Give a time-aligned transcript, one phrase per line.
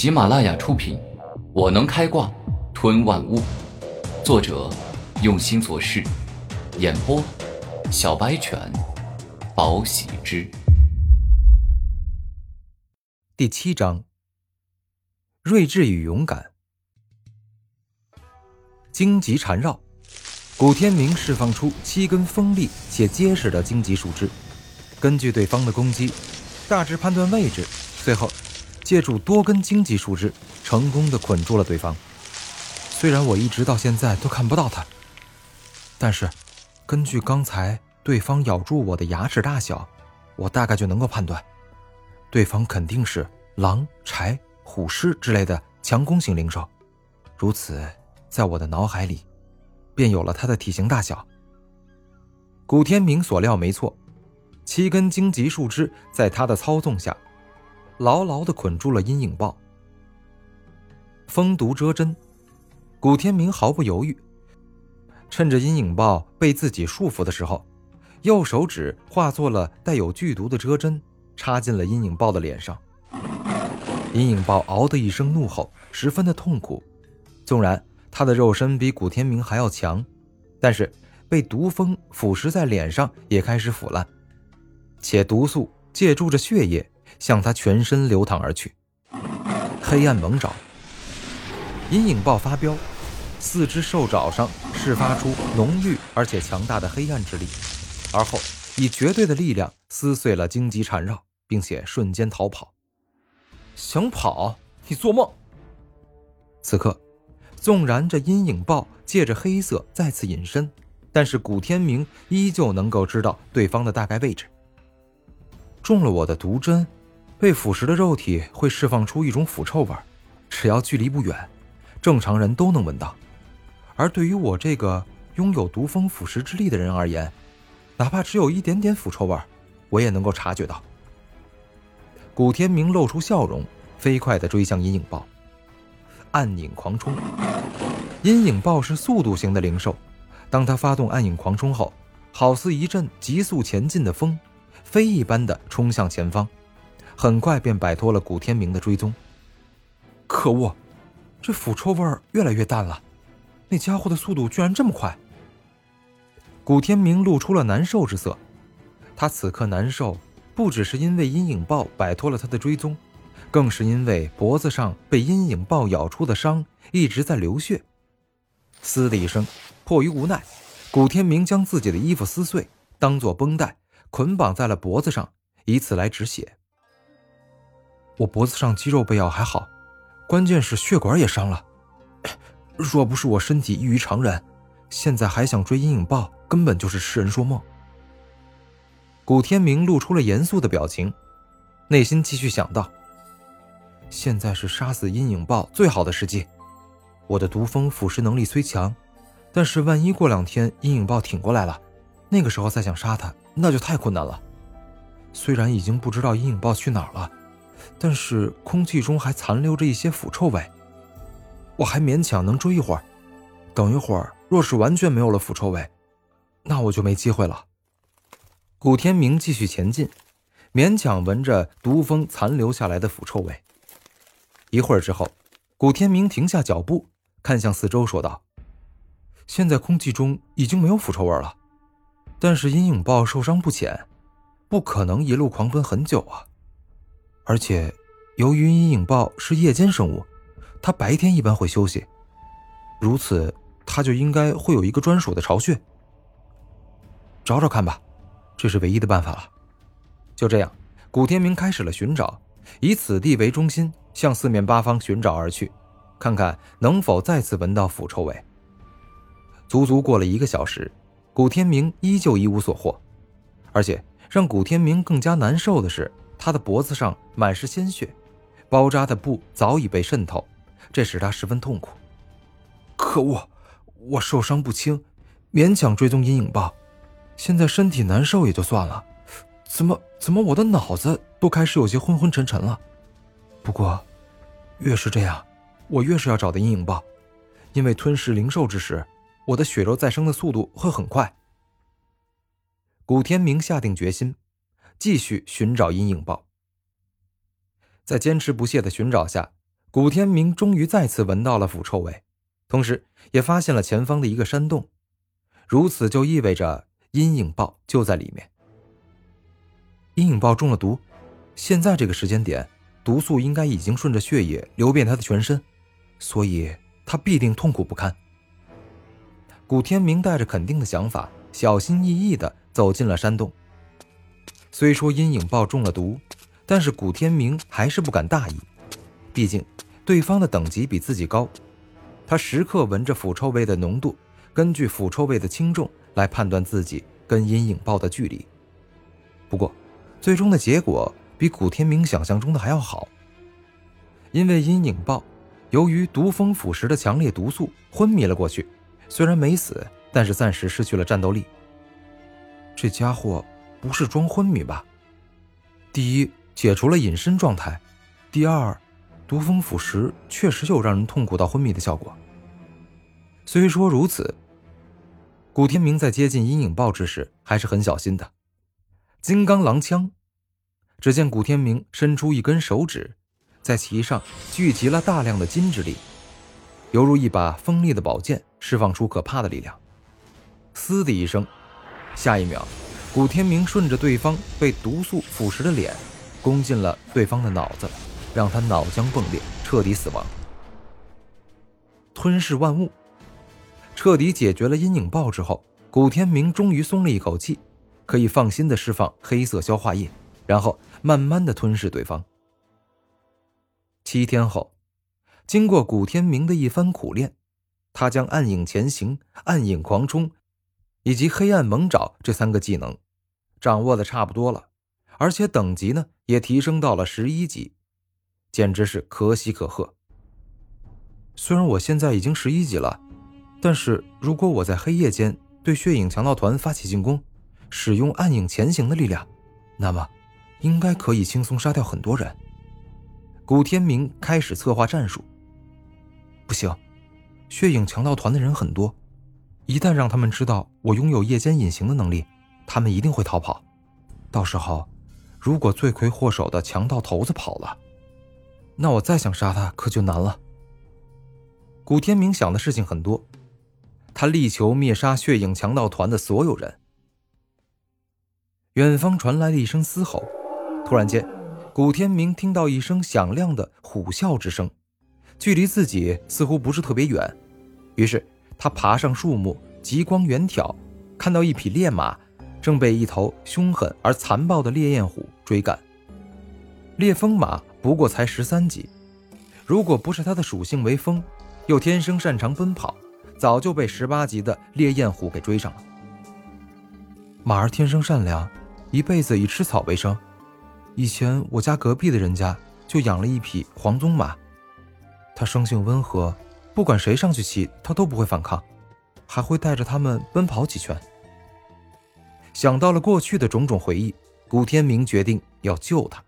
[0.00, 0.96] 喜马拉雅出品，
[1.52, 2.32] 《我能开挂
[2.72, 3.38] 吞万物》，
[4.24, 4.70] 作者
[5.22, 6.02] 用心做事，
[6.78, 7.22] 演播
[7.92, 8.58] 小白犬，
[9.54, 10.50] 宝喜之。
[13.36, 14.02] 第七章：
[15.42, 16.52] 睿智与勇敢。
[18.90, 19.78] 荆棘缠绕，
[20.56, 24.30] 古天明释放出七根锋利且结实的荆棘树枝，
[24.98, 26.10] 根据对方的攻击，
[26.70, 27.66] 大致判断位置，
[28.02, 28.30] 最后
[28.90, 30.32] 借助多根荆棘树枝，
[30.64, 31.94] 成功的捆住了对方。
[32.90, 34.84] 虽然我一直到现在都看不到他，
[35.96, 36.28] 但是
[36.86, 39.88] 根据刚才对方咬住我的牙齿大小，
[40.34, 41.40] 我大概就能够判断，
[42.32, 46.68] 对方肯定是狼、豺、虎狮之类的强攻型灵兽。
[47.38, 47.88] 如此。
[48.28, 49.24] 在我的脑海里，
[49.94, 51.24] 便有了它的体型大小。
[52.66, 53.96] 古天明所料没错，
[54.64, 57.16] 七根荆棘树枝在他的操纵下，
[58.00, 59.54] 牢牢的捆住了阴影豹。
[61.28, 62.16] 封毒遮针，
[62.98, 64.16] 古天明毫不犹豫，
[65.28, 67.62] 趁着阴影豹被自己束缚的时候，
[68.22, 70.98] 右手指化作了带有剧毒的遮针，
[71.36, 72.78] 插进了阴影豹的脸上。
[74.14, 76.82] 阴影豹嗷的一声怒吼，十分的痛苦，
[77.44, 77.84] 纵然。
[78.10, 80.02] 他的肉身比古天明还要强，
[80.58, 80.90] 但是
[81.28, 84.04] 被毒蜂腐蚀在脸上也开始腐烂，
[84.98, 88.74] 且毒素借助着血液向他全身流淌而去。
[89.82, 90.52] 黑暗猛爪，
[91.90, 92.76] 阴影豹发飙，
[93.38, 97.46] 四只兽爪上释发出浓郁而且强大的黑暗之力，
[98.12, 98.38] 而后
[98.76, 102.72] 以绝对的力量撕碎了荆棘缠绕，并且瞬间逃跑。
[103.74, 104.58] 想跑？
[104.88, 105.28] 你做梦！
[106.62, 107.00] 此刻。
[107.56, 110.70] 纵然这阴影豹借着黑色再次隐身，
[111.12, 114.46] 但是古天明依旧能够知道对方的大概位置。
[115.82, 116.86] 中了我的毒针，
[117.40, 119.96] 被腐蚀的肉体会释放出一种腐臭味，
[120.50, 121.34] 只要距离不远，
[122.02, 123.16] 正常人都能闻到。
[123.96, 125.02] 而对于我这个
[125.36, 127.32] 拥有毒蜂腐蚀之力的人而言，
[127.96, 129.38] 哪怕只有一点点腐臭味，
[129.88, 130.82] 我也能够察觉到。
[132.34, 133.64] 古天明露出笑容，
[133.98, 135.26] 飞快地追向阴影豹。
[136.32, 137.14] 暗影狂冲，
[138.22, 139.96] 阴影豹是速度型的灵兽。
[140.50, 141.90] 当它发动暗影狂冲后，
[142.32, 144.38] 好似一阵急速前进的风，
[144.84, 146.46] 飞一般的冲向前方，
[147.20, 149.12] 很快便摆脱了古天明的追踪。
[150.26, 150.74] 可恶，
[151.42, 153.02] 这腐臭味越来越淡了，
[153.68, 155.18] 那家伙的速度居然这么快！
[156.64, 158.38] 古天明露出了难受之色，
[159.14, 160.16] 他此刻难受，
[160.54, 162.96] 不只是因为阴影豹摆脱了他的追踪。
[163.50, 167.82] 更是因为脖子上被阴影豹咬出的伤一直在流血，
[168.80, 169.46] 嘶的一声，
[169.84, 170.42] 迫于无奈，
[170.90, 173.76] 古天明将自己的衣服撕碎，当做绷带
[174.08, 175.28] 捆绑在了脖子上，
[175.66, 176.56] 以此来止血。
[178.20, 179.66] 我脖子上肌肉被咬还好，
[180.28, 181.64] 关键是血管也伤了。
[182.76, 184.44] 若不是我身体异于常人，
[184.90, 187.58] 现在还想追阴影豹，根本就是痴人说梦。
[189.24, 191.10] 古天明露出了严肃的表情，
[191.88, 192.90] 内心继续想到。
[194.10, 196.46] 现在是杀死阴影豹最好的时机。
[197.26, 198.94] 我的毒蜂腐蚀能力虽强，
[199.50, 201.80] 但是万一过两天阴影豹挺过来了，
[202.28, 204.38] 那个时候再想杀它，那就太困难了。
[205.32, 207.30] 虽然已经不知道阴影豹去哪儿了，
[207.98, 210.70] 但是空气中还残留着一些腐臭味，
[211.76, 213.02] 我还勉强能追一会儿。
[213.74, 215.90] 等一会儿，若是完全没有了腐臭味，
[216.64, 217.64] 那我就没机会了。
[218.78, 220.10] 古天明继续前进，
[220.72, 223.62] 勉强闻着毒蜂残留下来的腐臭味。
[224.70, 225.28] 一会儿之后，
[225.76, 227.06] 古天明停下脚步，
[227.42, 228.42] 看向四周，说道
[229.46, 231.54] ：“现在空气中已经没有腐臭味了，
[232.38, 234.06] 但是阴影豹受伤不浅，
[234.68, 236.46] 不可能一路狂奔很久啊。
[237.50, 237.92] 而且，
[238.36, 240.24] 由于阴影豹是夜间生物，
[240.80, 242.06] 它白天一般会休息，
[243.00, 243.52] 如此，
[243.84, 245.76] 它就应该会有一个专属的巢穴。
[247.42, 248.00] 找找看吧，
[248.56, 249.50] 这是唯一的办法了。”
[250.36, 250.70] 就这样，
[251.10, 252.40] 古天明开始了寻找，
[252.78, 253.92] 以此地为中心。
[254.14, 255.72] 向四面八方寻找而去，
[256.20, 258.44] 看看能否再次闻到腐臭味。
[259.66, 260.88] 足足过了一个小时，
[261.34, 262.96] 古天明依旧一无所获，
[263.72, 266.08] 而且让古天明更加难受的是，
[266.42, 268.08] 他的脖子上满是鲜血，
[268.70, 270.42] 包扎的布早已被渗透，
[270.90, 271.90] 这使他十分痛苦。
[272.96, 273.46] 可恶，
[274.08, 275.04] 我受伤不轻，
[275.52, 276.74] 勉强追踪阴影豹，
[277.36, 279.04] 现在身体难受也就算了，
[279.64, 282.80] 怎么怎么我的脑子都开始有些昏昏沉沉了。
[283.62, 284.02] 不过，
[284.78, 285.44] 越是这样，
[285.88, 287.04] 我越是要找的阴影豹，
[287.74, 289.04] 因为吞噬灵兽之时，
[289.46, 291.34] 我的血肉再生的速度会很快。
[293.04, 294.34] 古天明下定决心，
[295.00, 296.46] 继续寻找阴影豹。
[298.04, 299.52] 在坚持不懈的寻找下，
[299.90, 302.22] 古天明终于再次闻到了腐臭味，
[302.68, 304.90] 同时也发现了前方的一个山洞，
[305.66, 308.50] 如此就意味着阴影豹就在里面。
[310.16, 310.98] 阴影豹中了毒，
[311.54, 312.68] 现在这个时间点，
[313.02, 315.62] 毒素应该已经顺着血液流遍他的全身，
[316.18, 316.76] 所以
[317.06, 318.14] 他必定痛苦不堪。
[319.66, 323.50] 古天明带着肯定的想法，小心翼翼地走进了山洞。
[324.72, 326.18] 虽说阴影豹中了毒，
[326.64, 328.54] 但是古天明还是不敢大意，
[329.32, 329.64] 毕竟
[330.04, 331.48] 对方的等级比自己高。
[332.26, 334.16] 他时刻闻着腐臭味的浓度，
[334.54, 338.46] 根据腐臭味的轻重来判断自己跟阴影豹的距离。
[339.48, 339.72] 不过，
[340.20, 343.08] 最终的结果比古天明想象中的还要好，
[344.30, 345.24] 因为阴影豹
[345.70, 348.64] 由于毒蜂腐蚀的强烈毒素昏迷了过去，
[349.08, 351.44] 虽然没死，但是暂时失去了战斗力。
[352.76, 353.44] 这家伙。
[353.80, 354.84] 不是装昏迷吧？
[355.92, 357.80] 第一，解除了隐身状态；
[358.30, 358.78] 第二，
[359.26, 362.14] 毒蜂腐蚀确实有让人痛苦到昏迷的效果。
[363.46, 364.34] 虽说如此，
[365.52, 368.32] 古天明在接近阴影豹之时还是很小心的。
[369.20, 370.12] 金刚狼枪，
[371.00, 373.16] 只见古天明伸出一根手指，
[373.62, 374.22] 在其上
[374.52, 375.96] 聚集了大量的金之力，
[376.92, 379.78] 犹如一把锋利的宝剑，释放出可怕的力量。
[380.74, 381.46] 嘶的一声，
[382.14, 382.66] 下一秒。
[383.12, 385.92] 古天明顺着对方被毒素腐蚀的脸，
[386.40, 387.88] 攻进了对方的脑子，
[388.32, 390.24] 让他脑浆迸裂，彻底死亡。
[392.14, 392.88] 吞噬万物，
[393.96, 397.58] 彻底解决了阴影豹之后，古天明终于松了一口气，
[398.06, 400.08] 可以放心的释放黑色消化液，
[400.46, 402.24] 然后慢慢的吞噬对方。
[404.04, 404.70] 七天后，
[405.48, 407.34] 经过古天明的一番苦练，
[407.92, 410.30] 他将暗影潜行、暗影狂冲。
[411.02, 412.96] 以及黑暗猛爪这三个技能，
[413.60, 414.68] 掌握的差不多了，
[415.18, 417.72] 而且等级呢也提升到了十一级，
[418.52, 419.94] 简直是可喜可贺。
[421.36, 423.00] 虽然我现在已经十一级了，
[423.62, 427.22] 但是如果我在黑夜间对血影强盗团发起进攻，
[427.70, 429.26] 使用暗影潜行的力量，
[429.78, 430.06] 那么
[430.60, 432.36] 应该可以轻松杀掉很多人。
[433.46, 435.24] 古天明开始策划战术。
[436.46, 436.74] 不行，
[437.48, 438.94] 血影强盗团的人很多。
[439.70, 442.24] 一旦让他们知道我拥有夜间隐形的能力，
[442.66, 443.62] 他们一定会逃跑。
[444.28, 444.88] 到时候，
[445.38, 447.78] 如果罪魁祸首的强盗头子跑了，
[448.74, 450.40] 那我再想杀他可就难了。
[451.84, 453.24] 古天明想的事情很多，
[454.12, 456.80] 他力求灭杀血影强盗团的所有人。
[458.72, 460.24] 远方传来了一声嘶吼，
[460.84, 461.24] 突然间，
[461.72, 464.68] 古天明听到一声响亮的虎啸之声，
[465.38, 467.36] 距离自己似乎不是特别远，
[467.94, 468.26] 于是。
[468.62, 470.72] 他爬上树木，极光远眺，
[471.16, 472.14] 看到一匹烈马
[472.60, 475.78] 正被一头凶狠而残暴的烈焰虎追赶。
[476.96, 478.86] 烈风马不过才十三级，
[479.64, 481.22] 如果不是它的属性为风，
[481.68, 482.94] 又天生擅长奔跑，
[483.38, 485.82] 早就被十八级的烈焰虎给追上了。
[487.42, 488.46] 马儿天生善良，
[488.90, 490.14] 一辈子以吃草为生。
[490.96, 492.54] 以前我家隔壁的人家
[492.86, 494.36] 就养了一匹黄鬃马，
[495.34, 496.36] 它生性温和。
[496.74, 498.62] 不管谁上去骑，他都不会反抗，
[499.26, 500.98] 还会带着他们奔跑几圈。
[502.52, 504.14] 想到了过去的种种回忆，
[504.48, 506.22] 古天明决定要救他。